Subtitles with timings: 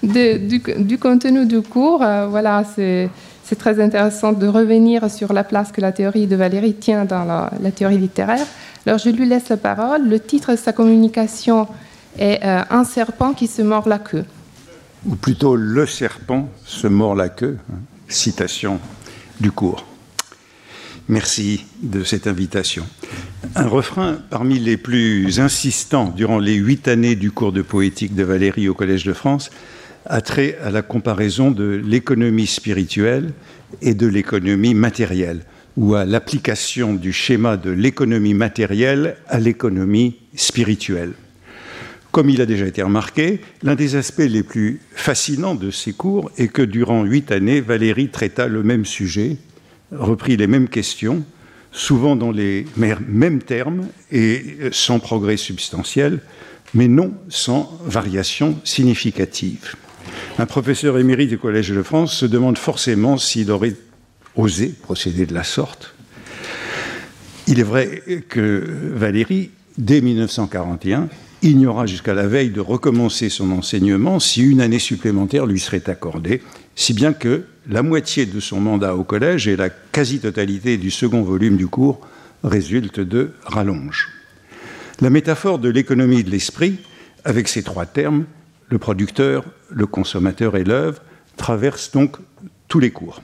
[0.04, 3.10] du, contenu du cours, euh, voilà, c'est
[3.58, 7.72] très intéressant de revenir sur la place que la théorie de Valérie tient dans la,
[7.72, 8.46] théorie littéraire.
[8.88, 10.08] Alors je lui laisse la parole.
[10.08, 11.68] Le titre de sa communication
[12.18, 14.26] est euh, Un serpent qui se mord la queue
[15.06, 17.78] ou plutôt le serpent se mord la queue, hein.
[18.08, 18.80] citation
[19.40, 19.86] du cours.
[21.08, 22.86] Merci de cette invitation.
[23.56, 28.24] Un refrain parmi les plus insistants durant les huit années du cours de poétique de
[28.24, 29.50] Valérie au Collège de France
[30.06, 33.32] a trait à la comparaison de l'économie spirituelle
[33.82, 35.44] et de l'économie matérielle,
[35.78, 41.14] ou à l'application du schéma de l'économie matérielle à l'économie spirituelle.
[42.12, 46.32] Comme il a déjà été remarqué, l'un des aspects les plus fascinants de ces cours
[46.38, 49.38] est que durant huit années, Valérie traita le même sujet,
[49.92, 51.24] reprit les mêmes questions,
[51.72, 52.66] souvent dans les
[53.08, 56.22] mêmes termes et sans progrès substantiel,
[56.74, 59.76] mais non sans variation significative.
[60.40, 63.76] Un professeur émérite du Collège de France se demande forcément s'il aurait
[64.38, 65.94] osé procéder de la sorte.
[67.48, 71.10] Il est vrai que Valérie, dès 1941,
[71.42, 76.42] ignora jusqu'à la veille de recommencer son enseignement si une année supplémentaire lui serait accordée,
[76.76, 81.22] si bien que la moitié de son mandat au collège et la quasi-totalité du second
[81.22, 82.00] volume du cours
[82.44, 84.10] résultent de rallonge.
[85.02, 86.80] La métaphore de l'économie de l'esprit,
[87.24, 88.26] avec ces trois termes,
[88.70, 91.02] le producteur, le consommateur et l'œuvre,
[91.36, 92.18] traverse donc
[92.68, 93.22] tous les cours.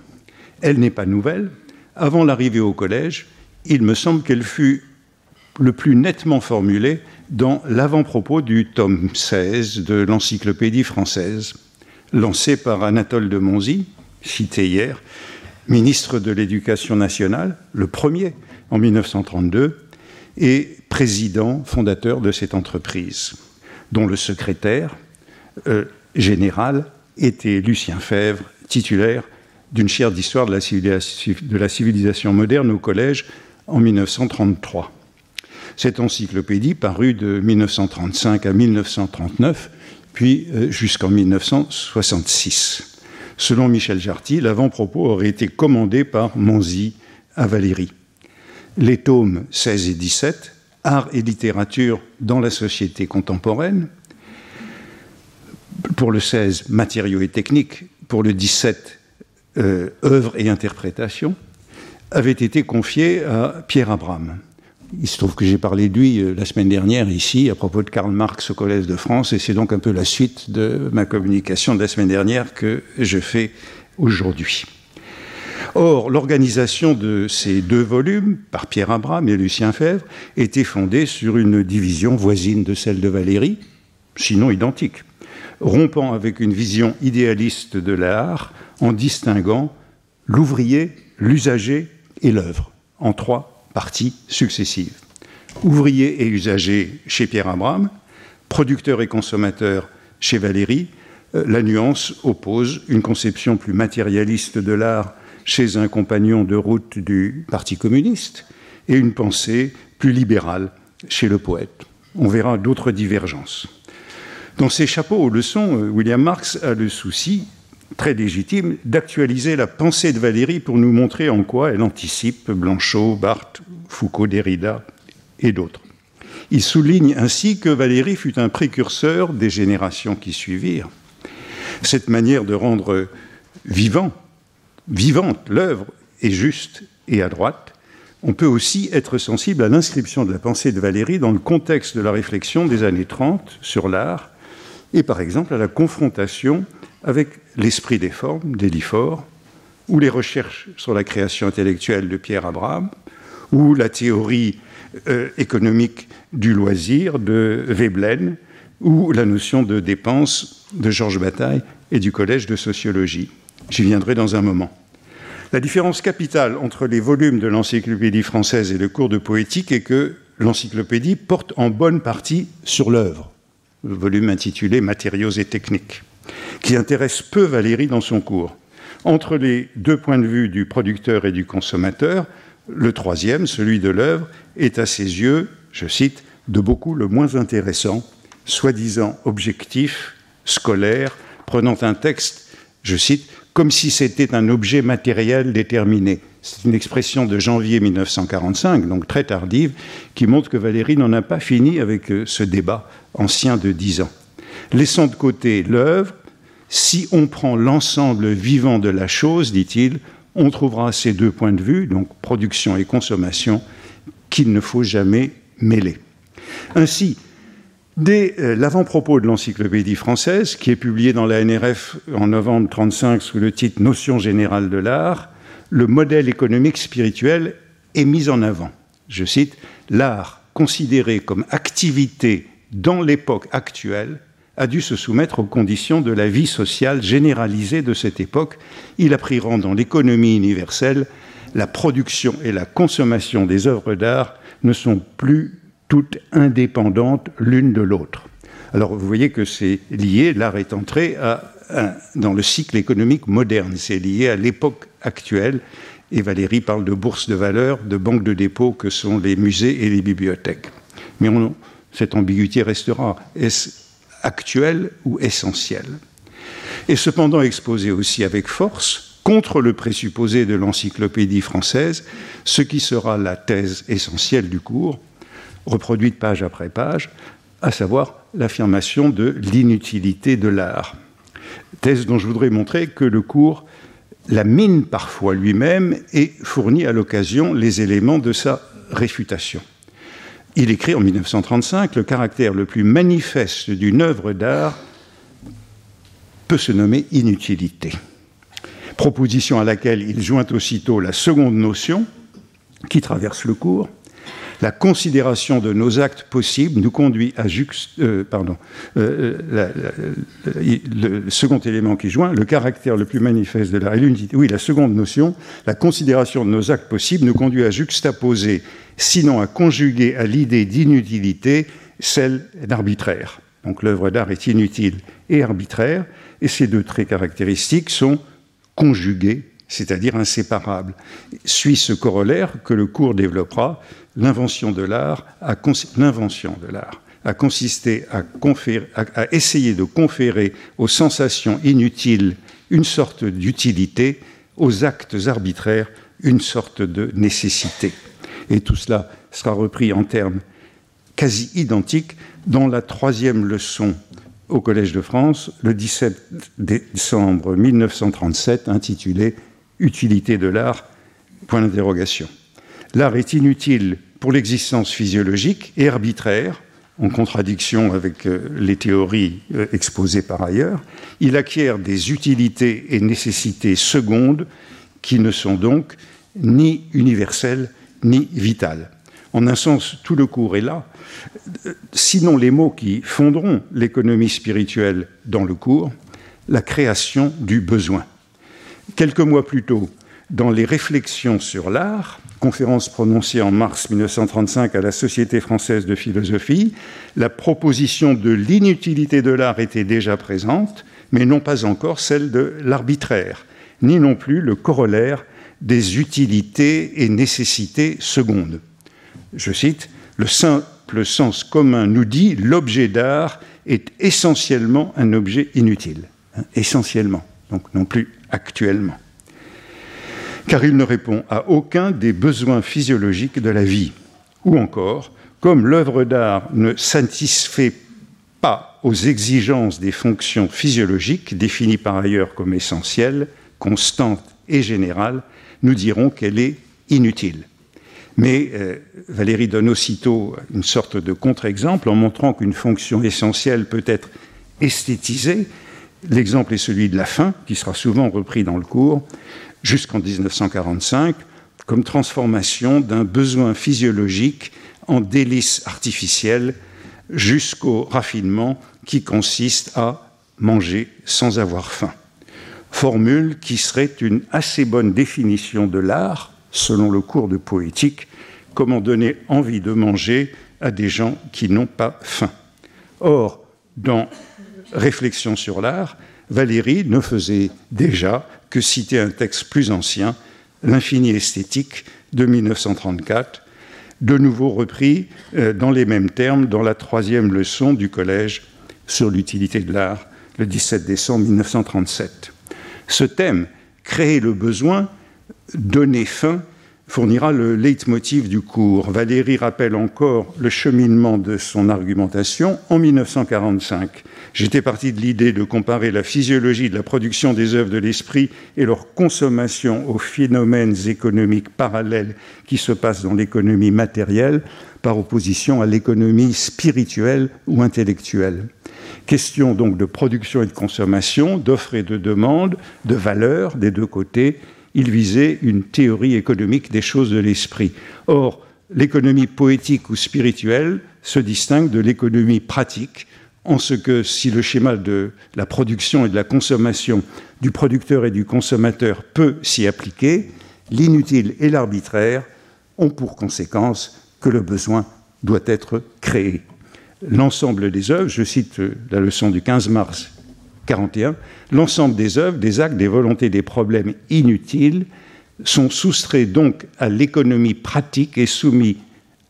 [0.64, 1.52] Elle n'est pas nouvelle.
[1.94, 3.28] Avant l'arrivée au collège,
[3.66, 4.84] il me semble qu'elle fut
[5.60, 11.54] le plus nettement formulée dans l'avant-propos du tome 16 de l'Encyclopédie française,
[12.14, 13.86] lancé par Anatole de Monzy,
[14.22, 15.02] cité hier,
[15.68, 18.34] ministre de l'Éducation nationale, le premier
[18.72, 19.78] en 1932,
[20.38, 23.34] et président fondateur de cette entreprise,
[23.92, 24.96] dont le secrétaire
[25.68, 25.86] euh,
[26.16, 26.86] général
[27.18, 29.24] était Lucien Fèvre, titulaire
[29.74, 33.26] d'une chaire d'histoire de, la civilisation moderne au collège
[33.68, 34.92] en 1933.
[35.76, 39.72] Cette encyclopédie parut de 1935 à 1939,
[40.14, 43.00] puis euh, jusqu'en 1966.
[43.38, 46.94] Selon Michel Jarty, l'avant-propos aurait été commandé par Monzy
[47.36, 47.92] à Valérie.
[48.78, 50.52] Les tomes 16 et 17,
[50.84, 53.88] Art et littérature dans la société contemporaine,
[55.96, 59.00] pour le 16, matériaux et techniques, pour le 17,
[59.58, 61.36] euh, œuvres et interprétation,
[62.12, 64.38] avaient été confiés à Pierre Abraham.
[65.02, 67.82] Il se trouve que j'ai parlé de lui euh, la semaine dernière ici à propos
[67.82, 70.90] de Karl Marx au Collège de France et c'est donc un peu la suite de
[70.92, 73.52] ma communication de la semaine dernière que je fais
[73.98, 74.66] aujourd'hui.
[75.76, 80.06] Or, l'organisation de ces deux volumes, par Pierre Abraham et Lucien Fèvre,
[80.38, 83.58] était fondée sur une division voisine de celle de Valérie,
[84.16, 85.04] sinon identique,
[85.60, 89.74] rompant avec une vision idéaliste de l'art en distinguant
[90.26, 91.90] l'ouvrier, l'usager
[92.22, 94.94] et l'œuvre en trois parties successives.
[95.64, 97.90] Ouvrier et usager chez Pierre Abraham,
[98.50, 99.90] producteur et consommateur
[100.20, 100.88] chez Valérie,
[101.36, 105.14] euh, la nuance oppose une conception plus matérialiste de l'art
[105.46, 108.46] chez un compagnon de route du Parti communiste
[108.88, 110.72] et une pensée plus libérale
[111.10, 111.84] chez le poète.
[112.16, 113.68] On verra d'autres divergences.
[114.58, 117.48] Dans ses chapeaux aux leçons, euh, William Marx a le souci,
[117.98, 123.16] très légitime, d'actualiser la pensée de Valérie pour nous montrer en quoi elle anticipe Blanchot,
[123.16, 124.84] Barthes, Foucault, Derrida
[125.40, 125.82] et d'autres.
[126.52, 130.90] Il souligne ainsi que Valérie fut un précurseur des générations qui suivirent.
[131.82, 133.08] Cette manière de rendre
[133.66, 134.12] vivant,
[134.88, 135.86] vivante l'œuvre
[136.22, 137.74] est juste et à droite.
[138.22, 141.98] On peut aussi être sensible à l'inscription de la pensée de Valérie dans le contexte
[141.98, 144.30] de la réflexion des années 30 sur l'art
[144.94, 146.66] et par exemple à la confrontation
[147.04, 149.26] avec l'esprit des formes d'Eliphore
[149.90, 152.90] ou les recherches sur la création intellectuelle de Pierre Abraham
[153.52, 154.60] ou la théorie
[155.08, 158.38] euh, économique du loisir de Veblen
[158.82, 161.62] ou la notion de dépense de Georges Bataille
[161.92, 163.30] et du Collège de sociologie.
[163.70, 164.76] J'y viendrai dans un moment.
[165.52, 169.82] La différence capitale entre les volumes de l'encyclopédie française et le cours de poétique est
[169.82, 173.32] que l'encyclopédie porte en bonne partie sur l'œuvre,
[173.84, 176.02] le volume intitulé Matériaux et techniques,
[176.62, 178.56] qui intéresse peu Valérie dans son cours.
[179.04, 182.26] Entre les deux points de vue du producteur et du consommateur,
[182.68, 187.36] le troisième, celui de l'œuvre, est à ses yeux, je cite, de beaucoup le moins
[187.36, 188.04] intéressant,
[188.46, 190.16] soi-disant objectif,
[190.46, 191.16] scolaire,
[191.46, 192.48] prenant un texte,
[192.84, 196.20] je cite, comme si c'était un objet matériel déterminé.
[196.42, 199.72] C'est une expression de janvier 1945, donc très tardive,
[200.16, 204.02] qui montre que Valérie n'en a pas fini avec euh, ce débat ancien de dix
[204.02, 204.10] ans.
[204.74, 206.16] Laissant de côté l'œuvre,
[206.68, 210.00] si on prend l'ensemble vivant de la chose, dit-il,
[210.36, 213.62] on trouvera ces deux points de vue, donc production et consommation,
[214.30, 215.98] qu'il ne faut jamais mêler.
[216.76, 217.18] Ainsi,
[217.96, 223.22] Dès euh, l'avant-propos de l'encyclopédie française, qui est publiée dans la NRF en novembre 1935
[223.22, 225.30] sous le titre Notion générale de l'art,
[225.70, 227.54] le modèle économique spirituel
[227.94, 228.72] est mis en avant.
[229.10, 229.58] Je cite,
[229.92, 234.20] L'art considéré comme activité dans l'époque actuelle
[234.58, 238.60] a dû se soumettre aux conditions de la vie sociale généralisée de cette époque.
[238.98, 241.08] Il a pris rang dans l'économie universelle.
[241.56, 247.82] La production et la consommation des œuvres d'art ne sont plus toutes indépendantes l'une de
[247.82, 248.28] l'autre.
[248.74, 251.16] Alors vous voyez que c'est lié, l'art est entré
[252.16, 255.60] dans le cycle économique moderne, c'est lié à l'époque actuelle,
[256.12, 259.86] et Valérie parle de bourses de valeur, de banques de dépôt que sont les musées
[259.86, 260.70] et les bibliothèques.
[261.20, 261.30] Mais
[261.92, 263.18] cette ambiguïté restera.
[264.24, 265.86] Actuel ou essentiel
[266.88, 272.04] Et cependant exposé aussi avec force, contre le présupposé de l'encyclopédie française,
[272.44, 275.00] ce qui sera la thèse essentielle du cours,
[275.66, 277.10] reproduite page après page,
[277.62, 280.96] à savoir l'affirmation de l'inutilité de l'art.
[281.80, 283.66] Thèse dont je voudrais montrer que le cours
[284.30, 288.62] la mine parfois lui-même et fournit à l'occasion les éléments de sa
[288.92, 289.62] réfutation.
[290.56, 294.78] Il écrit en 1935 Le caractère le plus manifeste d'une œuvre d'art
[296.48, 297.92] peut se nommer inutilité.
[298.98, 302.06] Proposition à laquelle il joint aussitôt la seconde notion
[302.90, 303.90] qui traverse le cours,
[304.64, 308.56] la considération de nos actes possibles nous conduit à juxte, euh, pardon,
[308.96, 309.72] euh, euh,
[310.46, 314.38] le second élément qui joint, le caractère le plus manifeste de la réalité.
[314.38, 315.36] Oui, la seconde notion,
[315.66, 318.64] la considération de nos actes possibles nous conduit à juxtaposer,
[318.98, 321.68] sinon à conjuguer à l'idée d'inutilité,
[322.00, 323.42] celle d'arbitraire.
[323.64, 324.98] Donc l'œuvre d'art est inutile
[325.30, 326.06] et arbitraire,
[326.42, 328.20] et ces deux traits caractéristiques sont
[328.76, 330.94] conjugués, c'est-à-dire inséparables.
[331.46, 333.82] Suit ce corollaire que le cours développera
[334.16, 335.56] l'invention de l'art a,
[337.26, 338.24] a consisté à,
[339.16, 342.36] à, essayer de conférer aux sensations inutiles
[342.70, 344.20] une sorte d'utilité,
[344.58, 345.90] aux actes arbitraires
[346.22, 347.92] une sorte de nécessité.
[348.50, 350.40] Et tout cela sera repris en termes
[351.16, 353.96] quasi identiques dans la troisième leçon
[354.50, 359.36] au Collège de France, le 17 décembre 1937, intitulée
[359.80, 360.86] Utilité de l'art
[361.48, 362.28] Point d'interrogation.
[362.94, 366.62] L'art est inutile pour l'existence physiologique et arbitraire,
[367.00, 370.82] en contradiction avec euh, les théories euh, exposées par ailleurs.
[371.20, 374.48] Il acquiert des utilités et nécessités secondes
[375.02, 375.96] qui ne sont donc
[376.36, 377.72] ni universelles
[378.04, 378.90] ni vitales.
[379.34, 380.86] En un sens, tout le cours est là.
[381.92, 385.92] Sinon les mots qui fonderont l'économie spirituelle dans le cours,
[386.48, 388.06] la création du besoin.
[388.96, 389.90] Quelques mois plus tôt,
[390.30, 395.96] dans les réflexions sur l'art, conférence prononcée en mars 1935 à la Société française de
[395.96, 396.74] philosophie,
[397.16, 402.54] la proposition de l'inutilité de l'art était déjà présente, mais non pas encore celle de
[402.64, 403.46] l'arbitraire,
[403.82, 405.26] ni non plus le corollaire
[405.62, 408.60] des utilités et nécessités secondes.
[409.34, 416.04] je cite, le simple sens commun nous dit l'objet d'art est essentiellement un objet inutile.
[416.36, 418.98] Hein, essentiellement, donc non plus actuellement.
[420.48, 423.94] Car il ne répond à aucun des besoins physiologiques de la vie.
[424.44, 427.74] Ou encore, comme l'œuvre d'art ne satisfait
[428.42, 435.24] pas aux exigences des fonctions physiologiques, définies par ailleurs comme essentielles, constantes et générales,
[435.62, 436.58] nous dirons qu'elle est
[436.90, 437.48] inutile.
[438.18, 443.84] Mais euh, Valérie donne aussitôt une sorte de contre-exemple en montrant qu'une fonction essentielle peut
[443.86, 444.10] être
[444.62, 445.48] esthétisée.
[446.10, 449.08] L'exemple est celui de la faim, qui sera souvent repris dans le cours,
[449.64, 451.16] jusqu'en 1945,
[451.66, 454.52] comme transformation d'un besoin physiologique
[454.88, 456.56] en délice artificiel
[457.10, 461.94] jusqu'au raffinement qui consiste à manger sans avoir faim.
[462.74, 468.08] Formule qui serait une assez bonne définition de l'art selon le cours de poétique,
[468.56, 472.32] comment donner envie de manger à des gens qui n'ont pas faim.
[473.00, 473.46] Or,
[473.78, 474.10] dans
[474.74, 475.98] Réflexion sur l'art,
[476.30, 480.16] Valérie ne faisait déjà que citer un texte plus ancien,
[480.64, 483.44] L'infini esthétique de 1934,
[484.02, 488.44] de nouveau repris euh, dans les mêmes termes dans la troisième leçon du collège
[488.88, 490.08] sur l'utilité de l'art
[490.40, 492.33] le 17 décembre 1937.
[492.88, 493.48] Ce thème,
[493.84, 494.90] créer le besoin,
[495.56, 496.42] donner fin
[496.88, 498.92] fournira le leitmotiv du cours.
[498.92, 504.04] Valérie rappelle encore le cheminement de son argumentation en 1945.
[504.34, 508.30] J'étais parti de l'idée de comparer la physiologie de la production des œuvres de l'esprit
[508.58, 514.44] et leur consommation aux phénomènes économiques parallèles qui se passent dans l'économie matérielle
[514.84, 518.50] par opposition à l'économie spirituelle ou intellectuelle.
[519.06, 523.88] Question donc de production et de consommation, d'offres et de demande, de valeur des deux
[523.88, 524.40] côtés,
[524.74, 527.74] il visait une théorie économique des choses de l'esprit.
[528.08, 533.08] Or, l'économie poétique ou spirituelle se distingue de l'économie pratique
[533.46, 537.04] en ce que si le schéma de la production et de la consommation
[537.42, 540.32] du producteur et du consommateur peut s'y appliquer,
[540.72, 542.24] l'inutile et l'arbitraire
[542.78, 544.86] ont pour conséquence que le besoin
[545.24, 546.42] doit être créé.
[547.08, 550.12] L'ensemble des œuvres, je cite la leçon du 15 mars
[550.66, 551.16] 41,
[551.52, 554.86] l'ensemble des œuvres, des actes, des volontés, des problèmes inutiles
[555.44, 558.78] sont soustraits donc à l'économie pratique et soumis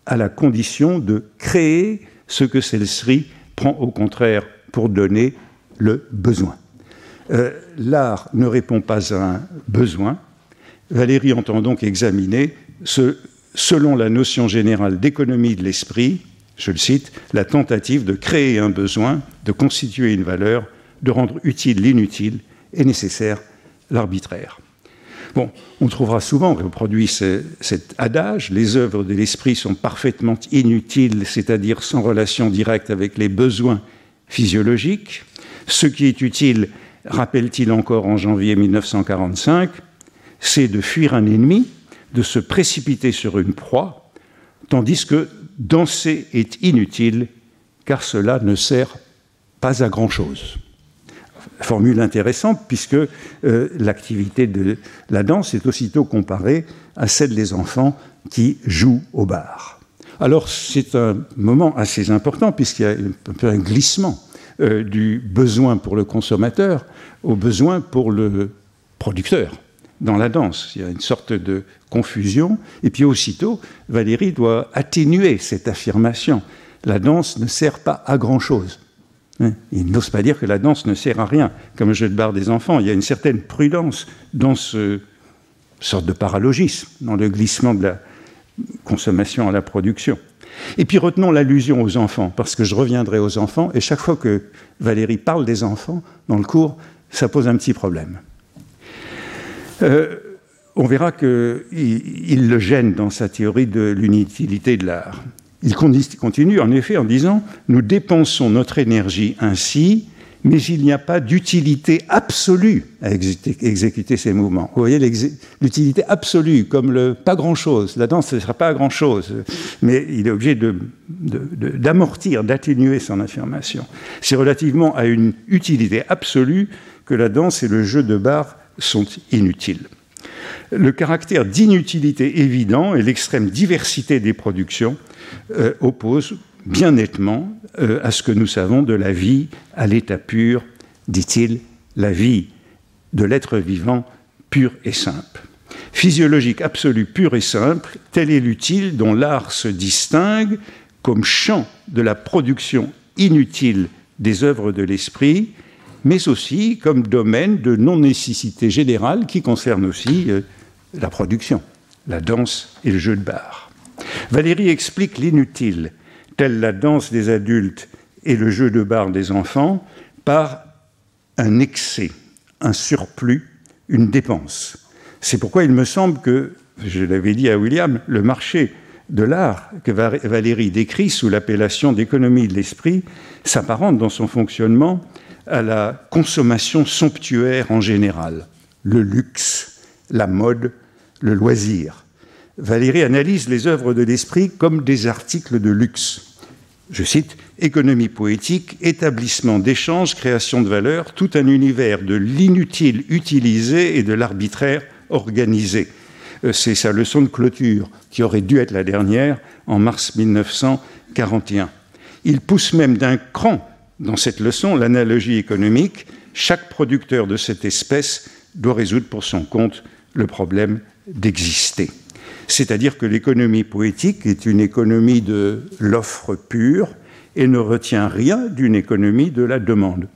[0.05, 5.33] à la condition de créer ce que celle-ci prend au contraire pour donner
[5.77, 6.55] le besoin.
[7.31, 10.17] Euh, l'art ne répond pas à un besoin.
[10.91, 12.53] Valérie entend donc examiner,
[12.83, 13.17] ce,
[13.55, 16.21] selon la notion générale d'économie de l'esprit,
[16.57, 20.65] je le cite, la tentative de créer un besoin, de constituer une valeur
[21.03, 22.39] de rendre utile l'inutile
[22.73, 23.39] et nécessaire
[23.91, 24.59] l'arbitraire.
[25.35, 31.83] Bon, on trouvera souvent reproduit cet adage les œuvres de l'esprit sont parfaitement inutiles, c'est-à-dire
[31.83, 33.81] sans relation directe avec les besoins
[34.27, 35.23] physiologiques.
[35.67, 36.69] Ce qui est utile,
[37.05, 39.71] rappelle-t-il encore en janvier 1945,
[40.39, 41.67] c'est de fuir un ennemi,
[42.13, 44.11] de se précipiter sur une proie,
[44.69, 47.27] tandis que danser est inutile,
[47.85, 48.95] car cela ne sert
[49.59, 50.57] pas à grand-chose
[51.61, 54.77] formule intéressante puisque euh, l'activité de
[55.09, 57.97] la danse est aussitôt comparée à celle des enfants
[58.29, 59.79] qui jouent au bar.
[60.19, 64.21] Alors c'est un moment assez important puisqu'il y a un peu un glissement
[64.59, 66.85] euh, du besoin pour le consommateur
[67.23, 68.51] au besoin pour le
[68.99, 69.51] producteur
[70.03, 70.73] dans la danse.
[70.75, 72.59] Il y a une sorte de confusion.
[72.83, 76.41] Et puis aussitôt, Valérie doit atténuer cette affirmation.
[76.83, 78.79] La danse ne sert pas à grand-chose.
[79.39, 82.09] Hein, il n'ose pas dire que la danse ne sert à rien, comme le jeu
[82.09, 82.79] de barre des enfants.
[82.79, 84.99] Il y a une certaine prudence dans ce
[85.79, 87.99] sorte de paralogisme, dans le glissement de la
[88.83, 90.19] consommation à la production.
[90.77, 94.15] Et puis retenons l'allusion aux enfants, parce que je reviendrai aux enfants, et chaque fois
[94.15, 94.43] que
[94.79, 96.77] Valérie parle des enfants dans le cours,
[97.09, 98.19] ça pose un petit problème.
[99.83, 100.15] Euh,
[100.75, 105.23] on verra qu'il le gêne dans sa théorie de l'inutilité de l'art.
[105.61, 110.07] Il continue en effet en disant Nous dépensons notre énergie ainsi,
[110.43, 114.71] mais il n'y a pas d'utilité absolue à exécuter, ces mouvements.
[114.75, 114.99] Vous voyez
[115.61, 117.95] l'utilité absolue, comme le pas grand-chose.
[117.95, 119.33] La danse, ne sera pas grand-chose,
[119.81, 120.57] mais il est obligé
[121.09, 123.85] d'amortir, d'atténuer son affirmation.
[124.21, 126.67] C'est relativement à une utilité absolue
[127.05, 129.87] que la danse et le jeu de bar sont inutiles.
[130.71, 134.97] Le caractère d'inutilité évident et l'extrême diversité des productions
[135.51, 140.17] euh, oppose bien nettement euh, à ce que nous savons de la vie à l'état
[140.17, 140.63] pur,
[141.07, 141.59] dit-il,
[141.95, 142.47] la vie
[143.13, 144.05] de l'être vivant
[144.49, 145.43] pur et simple.
[145.91, 150.57] Physiologique absolu, pur et simple, tel est l'utile dont l'art se distingue
[151.01, 153.87] comme champ de la production inutile
[154.19, 155.51] des œuvres de l'esprit,
[156.03, 160.41] mais aussi comme domaine de non-nécessité générale qui concerne aussi euh,
[160.93, 161.61] la production,
[162.07, 163.71] la danse et le jeu de bar.
[164.31, 165.93] Valérie explique l'inutile,
[166.37, 167.87] telle la danse des adultes
[168.23, 169.85] et le jeu de bar des enfants,
[170.25, 170.63] par
[171.37, 172.11] un excès,
[172.61, 173.49] un surplus,
[173.89, 174.77] une dépense.
[175.21, 178.73] C'est pourquoi il me semble que, je l'avais dit à William, le marché
[179.09, 183.03] de l'art que Valérie décrit sous l'appellation d'économie de l'esprit
[183.43, 185.01] s'apparente dans son fonctionnement
[185.47, 188.47] à la consommation somptuaire en général,
[188.83, 190.71] le luxe, la mode,
[191.21, 192.05] le loisir.
[192.57, 196.37] Valérie analyse les œuvres de l'esprit comme des articles de luxe.
[196.91, 203.97] Je cite Économie poétique, établissement d'échanges, création de valeur, tout un univers de l'inutile utilisé
[203.97, 205.87] et de l'arbitraire organisé.
[206.43, 211.69] Euh, c'est sa leçon de clôture, qui aurait dû être la dernière, en mars 1941.
[212.25, 213.72] Il pousse même d'un cran
[214.03, 216.05] dans cette leçon l'analogie économique.
[216.33, 219.83] Chaque producteur de cette espèce doit résoudre pour son compte
[220.13, 221.89] le problème d'exister.
[222.47, 226.95] C'est-à-dire que l'économie poétique est une économie de l'offre pure
[227.35, 230.07] et ne retient rien d'une économie de la demande.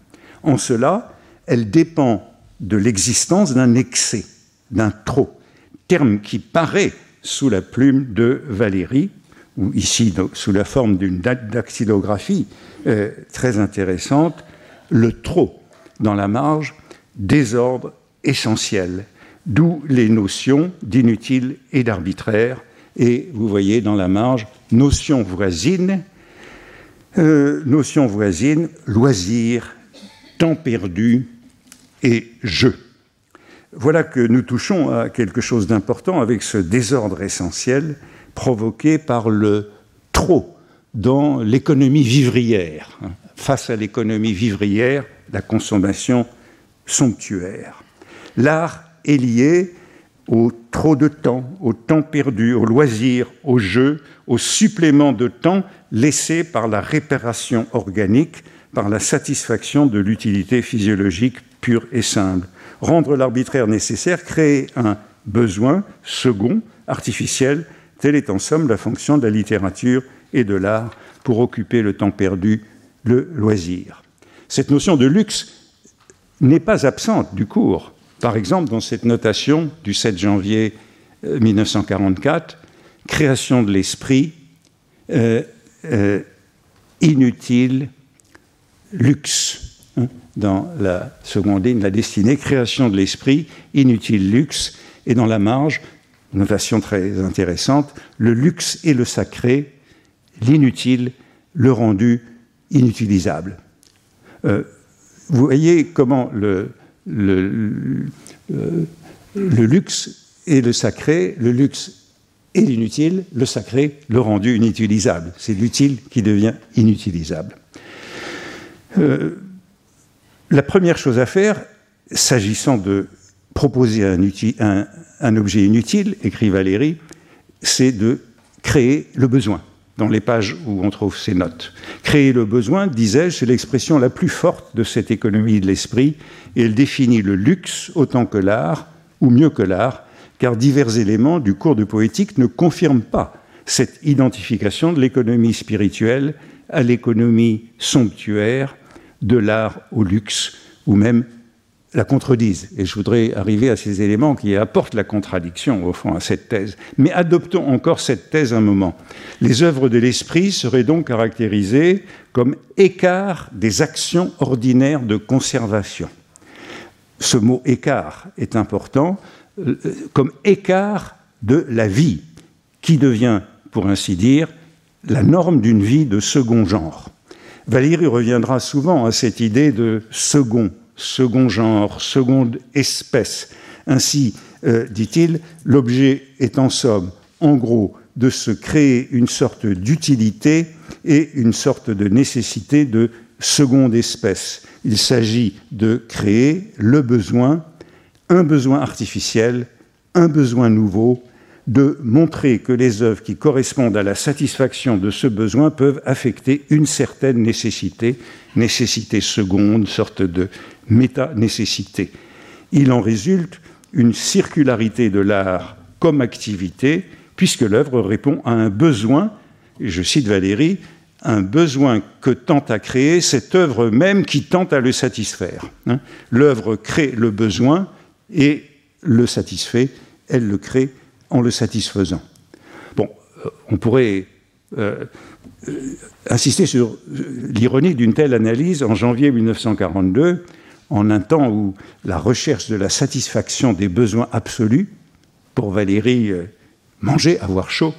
[0.43, 1.15] En cela,
[1.45, 4.25] elle dépend de l'existence d'un excès,
[4.69, 5.39] d'un trop,
[5.87, 9.09] terme qui paraît sous la plume de Valérie,
[9.57, 12.47] ou ici sous la forme d'une dactylographie
[12.85, 14.45] euh, très intéressante,
[14.89, 15.61] le trop
[15.99, 16.75] dans la marge,
[17.15, 19.05] désordre essentiel,
[19.45, 22.63] d'où les notions d'inutile et d'arbitraire.
[22.97, 26.03] Et vous voyez dans la marge, notion voisine,
[27.17, 29.75] euh, notion voisine, loisir,
[30.37, 31.27] temps perdu
[32.03, 32.75] et jeu.
[33.73, 37.95] Voilà que nous touchons à quelque chose d'important avec ce désordre essentiel
[38.37, 39.71] provoqué par le
[40.13, 40.55] trop
[40.93, 42.99] dans l'économie vivrière.
[43.35, 46.27] Face à l'économie vivrière, la consommation
[46.85, 47.81] somptuaire.
[48.37, 49.73] L'art est lié
[50.27, 55.63] au trop de temps, au temps perdu, au loisir, au jeu, au supplément de temps
[55.91, 62.47] laissé par la réparation organique, par la satisfaction de l'utilité physiologique pure et simple
[62.81, 67.65] rendre l'arbitraire nécessaire, créer un besoin second, artificiel,
[67.99, 70.91] telle est en somme la fonction de la littérature et de l'art
[71.23, 72.63] pour occuper le temps perdu,
[73.03, 74.03] le loisir.
[74.47, 75.53] Cette notion de luxe
[76.41, 77.93] n'est pas absente du cours.
[78.19, 80.73] Par exemple, dans cette notation du 7 janvier
[81.23, 82.67] 1944, euh,
[83.07, 84.33] création de l'esprit,
[85.09, 85.41] euh,
[85.85, 86.21] euh,
[87.01, 87.89] inutile,
[88.91, 89.81] luxe.
[89.97, 95.39] Hein, dans la seconde ligne, la destinée, création de l'esprit, inutile luxe, et dans la
[95.39, 95.81] marge,
[96.33, 99.73] notation très intéressante, le luxe et le sacré,
[100.41, 101.11] l'inutile,
[101.53, 102.21] le rendu
[102.71, 103.57] inutilisable.
[104.45, 104.63] Euh,
[105.29, 106.67] vous voyez comment euh,
[107.05, 108.05] le,
[109.35, 112.03] luxe et le sacré, le luxe
[112.53, 115.33] et l'inutile, le sacré, le rendu inutilisable.
[115.37, 117.55] C'est l'utile qui devient inutilisable.
[118.97, 119.41] Euh,
[120.49, 121.61] la première chose à faire,
[122.11, 123.07] s'agissant de
[123.57, 126.97] proposer un, objet inutile, écrit Valérie,
[127.63, 128.19] c'est de
[128.61, 129.63] créer le besoin
[129.97, 131.73] dans les pages où on trouve ces notes.
[132.03, 136.17] Créer le besoin, disais-je, c'est l'expression la plus forte de cette économie de l'esprit,
[136.55, 138.89] et elle définit le luxe autant que l'art,
[139.21, 140.03] ou mieux que l'art,
[140.37, 146.35] car divers éléments du cours de poétique ne confirment pas cette identification de l'économie spirituelle
[146.69, 148.75] à l'économie somptuaire
[149.23, 150.53] de l'art au luxe,
[150.85, 151.25] ou même
[151.97, 152.69] la contredisent.
[152.77, 156.47] Et je voudrais arriver à ces éléments qui apportent la contradiction, au fond, à cette
[156.47, 156.77] thèse.
[156.99, 158.95] Mais adoptons encore cette thèse un moment.
[159.41, 166.07] Les œuvres de l'esprit seraient donc caractérisées comme écart des actions ordinaires de conservation.
[167.19, 169.19] Ce mot écart est important,
[169.59, 169.75] euh,
[170.13, 172.21] comme écart de la vie,
[172.81, 174.49] qui devient, pour ainsi dire,
[175.03, 177.09] la norme d'une vie de second genre.
[177.67, 183.49] Valérie reviendra souvent à cette idée de second, second genre, seconde espèce.
[183.85, 184.33] Ainsi,
[184.65, 190.65] euh, dit-il, l'objet est en somme, en gros, de se créer une sorte d'utilité
[191.05, 194.63] et une sorte de nécessité de seconde espèce.
[194.83, 197.63] Il s'agit de créer le besoin,
[198.29, 199.67] un besoin artificiel,
[200.15, 201.23] un besoin nouveau,
[201.67, 206.63] de montrer que les œuvres qui correspondent à la satisfaction de ce besoin peuvent affecter
[206.69, 208.15] une certaine nécessité,
[208.55, 210.47] nécessité seconde, sorte de
[210.89, 212.11] méta-nécessité.
[212.71, 213.59] Il en résulte
[213.91, 217.03] une circularité de l'art comme activité,
[217.35, 219.33] puisque l'œuvre répond à un besoin,
[219.81, 220.77] et je cite Valérie,
[221.23, 225.65] un besoin que tente à créer cette œuvre même qui tente à le satisfaire.
[225.87, 225.99] Hein.
[226.31, 227.89] L'œuvre crée le besoin
[228.33, 228.63] et
[229.01, 229.89] le satisfait,
[230.29, 230.91] elle le crée
[231.29, 232.21] en le satisfaisant.
[232.95, 233.09] Bon,
[233.45, 234.25] euh, on pourrait
[234.77, 235.05] euh,
[235.67, 235.95] euh,
[236.29, 240.45] insister sur l'ironie d'une telle analyse en janvier 1942,
[240.89, 241.73] en un temps où
[242.05, 244.89] la recherche de la satisfaction des besoins absolus,
[245.53, 246.31] pour Valérie,
[247.01, 247.93] manger, avoir chaud,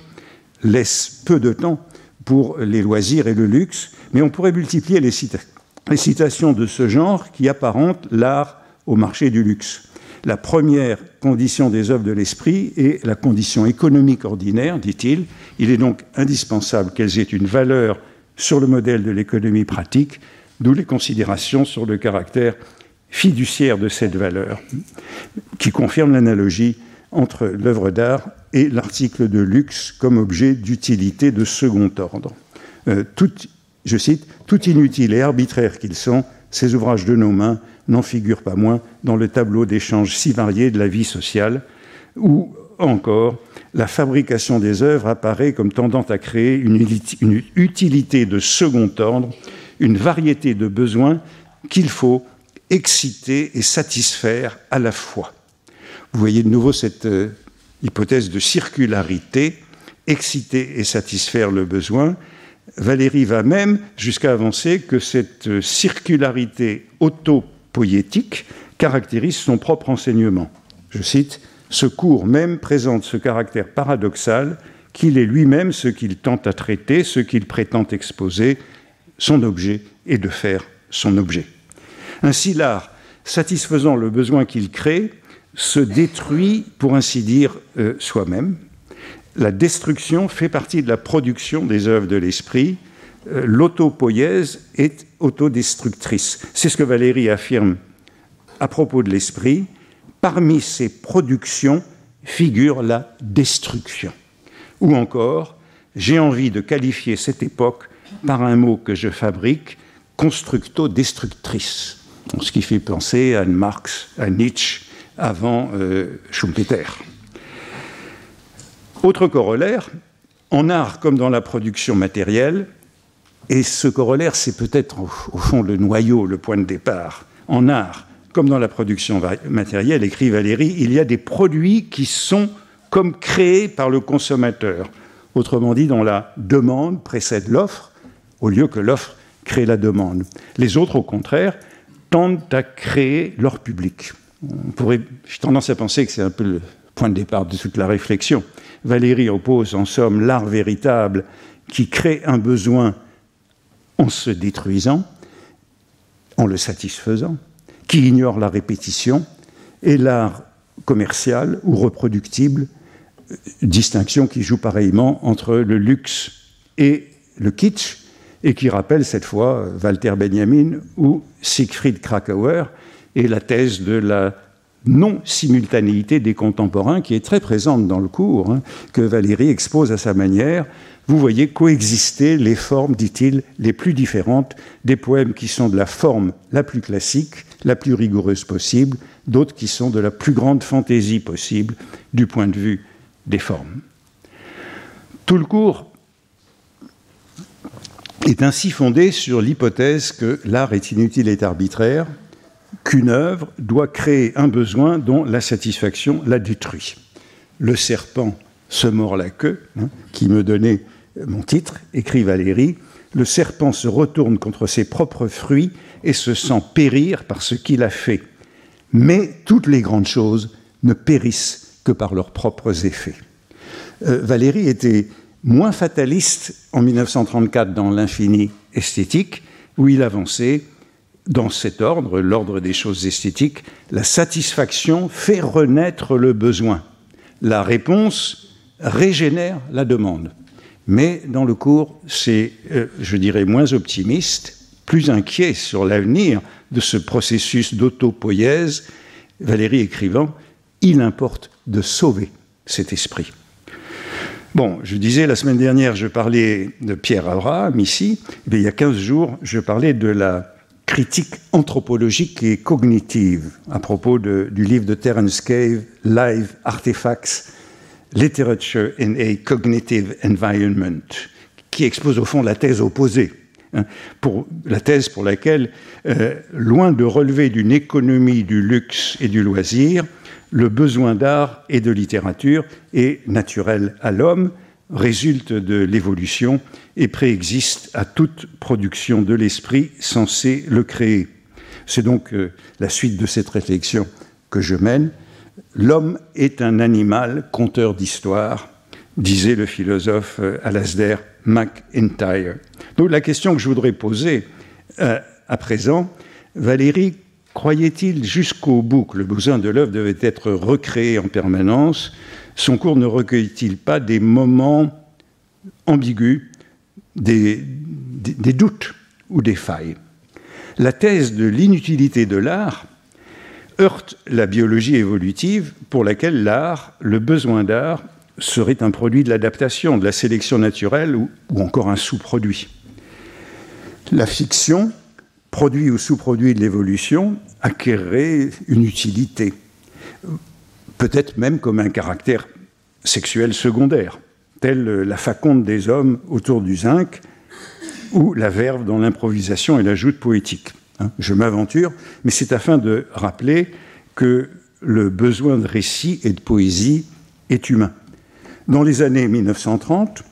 [0.62, 1.85] laisse peu de temps
[2.25, 5.11] pour les loisirs et le luxe, mais on pourrait multiplier les,
[5.91, 9.88] les citations de ce genre qui apparentent l'art au marché du luxe.
[10.24, 15.24] La première condition des œuvres de l'esprit est la condition économique ordinaire, dit-il.
[15.59, 18.00] Il est donc indispensable qu'elles aient une valeur
[18.37, 20.20] sur le modèle de l'économie pratique,
[20.61, 22.54] d'où les considérations sur le caractère
[23.11, 24.61] fiduciaire de cette valeur,
[25.59, 26.76] qui confirme l'analogie
[27.11, 32.33] entre l'œuvre d'art et l'article de luxe comme objet d'utilité de second ordre.
[32.87, 33.04] Euh,
[33.85, 38.42] je cite, tout inutile et arbitraire qu'ils sont, ces ouvrages de nos mains n'en figurent
[38.42, 41.62] pas moins dans le tableau d'échanges si variés de la vie sociale,
[42.16, 43.38] où encore
[43.74, 49.31] la fabrication des œuvres apparaît comme tendant à créer une, utilité de second ordre,
[49.81, 51.20] une variété de besoins
[51.68, 52.24] qu'il faut
[52.70, 55.33] exciter et satisfaire à la fois.
[56.12, 57.29] Vous voyez de nouveau cette euh,
[57.83, 59.57] hypothèse de circularité,
[60.07, 62.16] exciter et satisfaire le besoin.
[62.77, 66.87] Valérie va même jusqu'à avancer que cette euh, circularité
[67.79, 70.51] auto-poétique caractérise son propre enseignement.
[70.91, 74.57] Je cite, Ce cours même présente ce caractère paradoxal
[74.93, 78.57] qu'il est lui-même ce qu'il tente à traiter, ce qu'il prétend exposer,
[79.19, 81.47] son objet est de faire son objet.
[82.23, 82.91] Ainsi, l'art,
[83.25, 85.12] satisfaisant le besoin qu'il crée,
[85.55, 88.57] se détruit, pour ainsi dire, euh, soi-même.
[89.37, 92.77] La destruction fait partie de la production des œuvres de l'esprit.
[93.31, 96.46] Euh, l'autopoïèse est autodestructrice.
[96.54, 97.76] C'est ce que Valérie affirme
[98.61, 99.66] à propos de l'esprit.
[100.20, 101.83] Parmi ses productions
[102.24, 104.12] figure la destruction.
[104.81, 105.57] Ou encore,
[105.96, 107.88] j'ai envie de qualifier cette époque
[108.26, 109.78] par un mot que je fabrique,
[110.16, 111.98] constructo-destructrice.
[112.40, 114.83] Ce qui fait penser à Marx, à Nietzsche,
[115.16, 116.85] avant euh, Schumpeter.
[119.02, 119.90] Autre corollaire,
[120.50, 122.66] en art comme dans la production matérielle,
[123.48, 127.24] et ce corollaire, c'est peut-être au, fond le noyau, le point de départ.
[127.46, 132.05] En art, comme dans la production matérielle, écrit Valérie, il y a des produits qui
[132.05, 132.51] sont
[132.90, 134.90] comme créés par le consommateur.
[135.35, 137.92] Autrement dit, dont la demande précède l'offre,
[138.40, 140.24] au lieu que l'offre crée la demande.
[140.59, 141.57] Les autres, au contraire,
[142.11, 144.12] tendent à créer leur public
[144.77, 146.61] pourrait, j'ai tendance à penser que c'est un peu le
[146.94, 148.42] point de départ de toute la réflexion.
[148.85, 151.24] Valérie oppose en somme l'art véritable
[151.68, 152.94] qui crée un besoin
[153.98, 155.04] en se détruisant,
[156.37, 157.37] en le satisfaisant,
[157.88, 159.24] qui ignore la répétition,
[159.82, 160.42] et l'art
[160.84, 162.66] commercial ou reproductible,
[163.62, 166.32] distinction qui joue pareillement entre le luxe
[166.78, 167.98] et le kitsch,
[168.44, 172.64] et qui rappelle cette fois Walter Benjamin ou Siegfried Krakauer,
[173.16, 174.34] et la thèse de la
[174.87, 179.98] non-simultanéité des contemporains qui est très présente dans le cours, hein, que Valérie expose à
[179.98, 180.66] sa manière.
[181.09, 185.87] Vous voyez coexister les formes, dit-il, les plus différentes, des poèmes qui sont de la
[185.87, 190.62] forme la plus classique, la plus rigoureuse possible, d'autres qui sont de la plus grande
[190.62, 191.75] fantaisie possible
[192.12, 192.85] du point de vue
[193.27, 193.81] des formes.
[195.25, 195.90] Tout le cours
[198.27, 202.07] est ainsi fondé sur l'hypothèse que l'art est inutile et arbitraire,
[202.85, 206.97] qu'une œuvre doit créer un besoin dont la satisfaction la détruit.
[207.59, 210.83] Le serpent se mord la queue, hein, qui me donnait
[211.26, 212.76] mon titre, écrit Valérie,
[213.14, 215.70] le serpent se retourne contre ses propres fruits
[216.04, 218.22] et se sent périr par ce qu'il a fait.
[218.92, 223.14] Mais toutes les grandes choses ne périssent que par leurs propres effets.
[224.07, 225.09] Euh, Valérie était
[225.42, 229.42] moins fataliste en 1934 dans l'infini esthétique,
[229.76, 230.62] où il avançait
[231.26, 236.83] dans cet ordre, l'ordre des choses esthétiques, la satisfaction fait renaître le besoin.
[237.42, 240.33] La réponse régénère la demande.
[240.88, 246.40] Mais dans le cours, c'est, euh, je dirais, moins optimiste, plus inquiet sur l'avenir
[246.72, 248.85] de ce processus d'autopoïèse,
[249.38, 250.35] Valérie écrivant,
[250.81, 252.31] il importe de sauver
[252.64, 253.33] cet esprit.
[254.55, 258.18] Bon, je disais la semaine dernière, je parlais de Pierre Abraham ici,
[258.51, 260.55] mais il y a 15 jours, je parlais de la
[260.87, 267.53] critique anthropologique et cognitive à propos du livre de Terence Cave, Live Artifacts,
[268.14, 271.29] Literature in a Cognitive Environment,
[271.71, 273.33] qui expose au fond la thèse opposée.
[273.75, 273.85] Hein,
[274.23, 275.71] pour la thèse pour laquelle,
[276.07, 280.05] euh, loin de relever d'une économie du luxe et du loisir,
[280.51, 284.53] le besoin d'art et de littérature est naturel à l'homme,
[284.90, 286.61] résulte de l'évolution
[286.97, 291.29] et préexiste à toute production de l'esprit censée le créer.
[291.85, 294.07] C'est donc euh, la suite de cette réflexion
[294.51, 295.11] que je mène.
[295.75, 298.68] L'homme est un animal conteur d'histoire,
[299.16, 302.57] disait le philosophe euh, Alasdair MacIntyre.
[302.97, 304.47] Donc la question que je voudrais poser
[305.01, 305.18] euh,
[305.49, 306.12] à présent,
[306.55, 307.16] Valérie,
[307.55, 312.12] croyait-il jusqu'au bout que le besoin de l'œuvre devait être recréé en permanence?
[312.55, 314.90] Son cours ne recueille-t-il pas des moments
[315.87, 316.42] ambigus,
[317.16, 318.94] des, des doutes
[319.31, 319.97] ou des failles?
[320.79, 322.87] La thèse de l'inutilité de l'art
[323.81, 328.03] heurte la biologie évolutive pour laquelle l'art, le besoin d'art,
[328.38, 332.69] serait un produit de l'adaptation, de la sélection naturelle ou, encore un sous-produit.
[334.12, 334.93] La fiction,
[335.51, 339.53] produit ou sous-produit de l'évolution, acquerrait une utilité,
[340.99, 342.47] peut-être même comme un caractère
[343.05, 344.19] sexuel secondaire,
[344.61, 347.21] tel la faconde des hommes autour du zinc
[348.12, 350.73] ou la verve dans l'improvisation et la joute poétique.
[351.00, 351.92] Hein, je m'aventure,
[352.24, 353.68] mais c'est afin de rappeler
[354.14, 354.48] que
[354.80, 357.06] le besoin de récit et de poésie
[357.50, 357.92] est humain.
[358.66, 360.24] Dans les années 1930,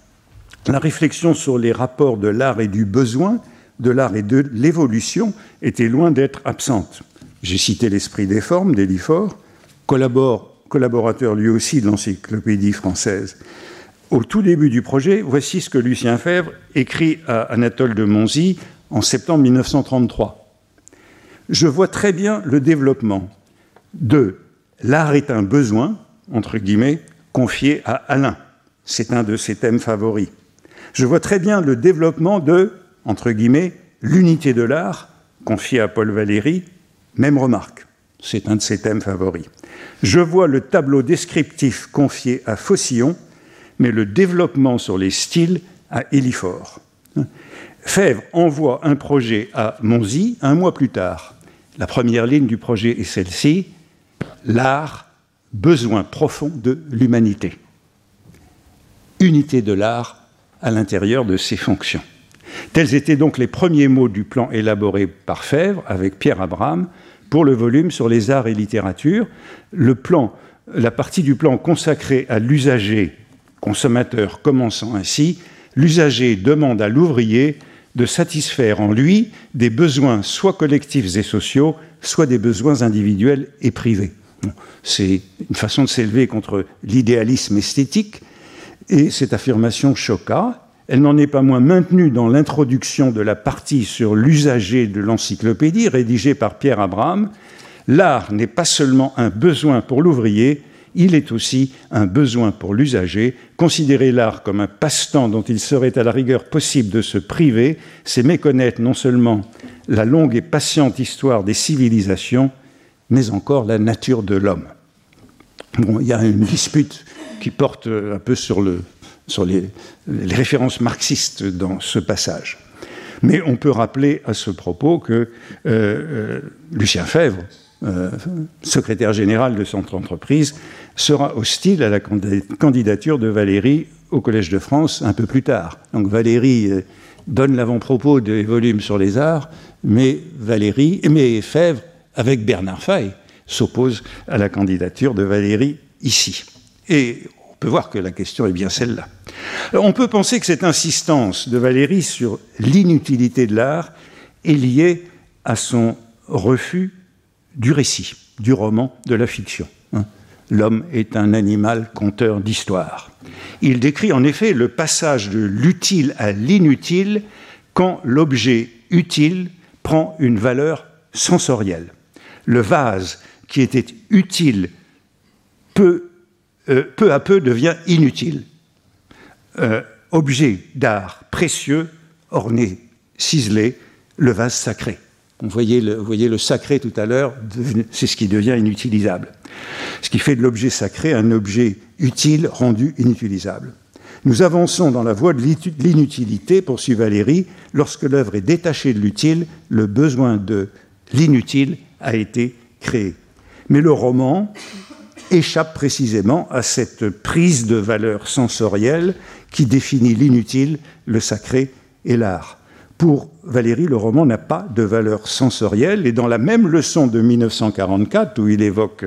[0.69, 3.41] la réflexion sur les rapports de l'art et du besoin,
[3.79, 7.03] de l'art et de l'évolution, était loin d'être absente.
[7.43, 9.39] J'ai cité l'esprit des formes d'Elifort,
[9.87, 13.37] collaborateur lui aussi de l'encyclopédie française.
[14.11, 18.59] Au tout début du projet, voici ce que Lucien Fèvre écrit à Anatole de Monzy
[18.91, 20.46] en septembre 1933.
[21.49, 23.29] Je vois très bien le développement
[23.95, 24.39] de
[24.83, 25.99] l'art est un besoin,
[26.33, 27.01] entre guillemets,
[27.33, 28.37] confié à Alain.
[28.85, 30.29] C'est un de ses thèmes favoris.
[30.93, 32.73] Je vois très bien le développement de,
[33.05, 35.09] entre guillemets, l'unité de l'art,
[35.45, 36.65] confié à Paul Valéry,
[37.17, 37.87] même remarque.
[38.21, 39.47] C'est un de ses thèmes favoris.
[40.03, 43.17] Je vois le tableau descriptif confié à Faucillon,
[43.79, 46.81] mais le développement sur les styles à Élifort.
[47.83, 51.36] Fèvre envoie un projet à Monzy un mois plus tard.
[51.79, 53.67] La première ligne du projet est celle-ci
[54.45, 55.11] l'art
[55.53, 57.59] besoin profond de l'humanité.
[59.21, 60.23] Unité de l'art
[60.63, 62.03] à l'intérieur de ses fonctions.
[62.73, 66.89] Tels étaient donc les premiers mots du plan élaboré par Fèvre avec Pierre Abraham
[67.29, 69.27] pour le volume sur les arts et littérature.
[69.73, 73.17] La partie du plan consacrée à l'usager
[73.61, 75.41] consommateur commençant ainsi,
[75.75, 77.59] l'usager demande à l'ouvrier
[77.97, 83.73] de satisfaire en lui des besoins soit collectifs et sociaux, soit des besoins individuels et
[83.73, 84.13] privés.
[84.83, 88.21] C'est une façon de s'élever contre l'idéalisme esthétique,
[88.89, 90.69] et cette affirmation choqua.
[90.89, 95.89] Elle n'en est pas moins maintenue dans l'introduction de la partie sur l'usager de l'encyclopédie,
[95.89, 97.31] rédigée par Pierre Abraham.
[97.89, 100.63] L'art n'est pas seulement un besoin pour l'ouvrier,
[100.97, 103.37] il est aussi un besoin pour l'usager.
[103.57, 107.79] Considérer l'art comme un passe-temps dont il serait à la rigueur possible de se priver,
[108.05, 109.43] c'est méconnaître non seulement
[109.89, 112.51] la longue et patiente histoire des civilisations,
[113.11, 114.67] mais encore la nature de l'homme.
[115.79, 117.05] il y a une dispute
[117.41, 119.71] qui porte un peu sur, les,
[120.09, 122.59] références marxistes dans ce passage.
[123.23, 125.29] Mais on peut rappeler à ce propos que euh,
[125.67, 126.41] euh,
[126.73, 127.43] Lucien Fèvre,
[127.83, 128.11] euh,
[128.63, 130.55] secrétaire général de Centre Entreprise,
[130.97, 135.79] sera hostile à la candidature de Valérie au Collège de France un peu plus tard.
[135.93, 136.71] Donc Valérie
[137.27, 139.51] donne l'avant-propos des volumes sur les arts,
[139.85, 141.83] mais Valérie, mais Fèvre
[142.15, 143.13] avec Bernard Fay,
[143.47, 146.45] s'oppose à la candidature de Valérie ici.
[146.89, 149.09] Et on peut voir que la question est bien celle-là.
[149.73, 153.93] On peut penser que cette insistance de Valérie sur l'inutilité de l'art
[154.45, 155.05] est liée
[155.45, 155.97] à son
[156.29, 156.95] refus
[157.55, 159.67] du récit, du roman, de la fiction.
[160.51, 163.11] L'homme est un animal conteur d'histoire.
[163.63, 167.23] Il décrit en effet le passage de l'utile à l'inutile
[167.75, 169.51] quand l'objet utile
[169.83, 171.89] prend une valeur sensorielle
[172.47, 174.71] le vase qui était utile
[175.75, 176.09] peu,
[176.71, 178.45] euh, à peu devient inutile.
[179.59, 181.89] Euh, objet d'art précieux,
[182.31, 182.79] orné,
[183.19, 183.77] ciselé,
[184.17, 184.99] le vase sacré.
[185.43, 187.35] Vous voyez le, voyez le sacré tout à l'heure,
[187.91, 189.33] c'est ce qui devient inutilisable.
[190.07, 193.73] Ce qui fait de l'objet sacré un objet utile rendu inutilisable.
[194.25, 195.43] Nous avançons dans la voie de
[195.81, 200.69] l'inutilité, poursuit Valérie, lorsque l'œuvre est détachée de l'utile, le besoin de
[201.13, 203.17] l'inutile a été créé.
[203.69, 204.55] Mais le roman
[205.33, 209.17] échappe précisément à cette prise de valeur sensorielle
[209.51, 211.73] qui définit l'inutile, le sacré
[212.05, 212.56] et l'art.
[212.99, 217.21] Pour Valéry, le roman n'a pas de valeur sensorielle, et dans la même leçon de
[217.21, 219.05] 1944, où il évoque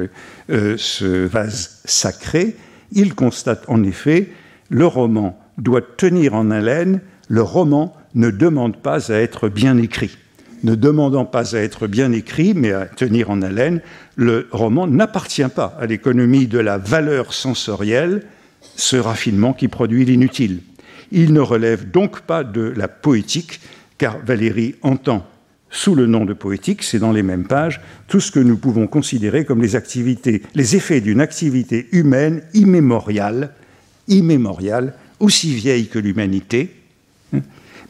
[0.50, 2.56] euh, ce vase sacré,
[2.92, 4.30] il constate en effet
[4.70, 10.18] le roman doit tenir en haleine, le roman ne demande pas à être bien écrit.
[10.64, 13.82] Ne demandant pas à être bien écrit, mais à tenir en haleine,
[14.16, 18.24] le roman n'appartient pas à l'économie de la valeur sensorielle,
[18.76, 20.62] ce raffinement qui produit l'inutile.
[21.12, 23.62] Il ne relève donc pas de la poétique,
[24.00, 25.28] car Valérie entend
[25.70, 28.88] sous le nom de poétique, c'est dans les mêmes pages, tout ce que nous pouvons
[28.88, 33.54] considérer comme les activités, les effets d'une activité humaine immémoriale,
[34.08, 36.74] immémoriale, aussi vieille que l'humanité,
[37.36, 37.42] hein,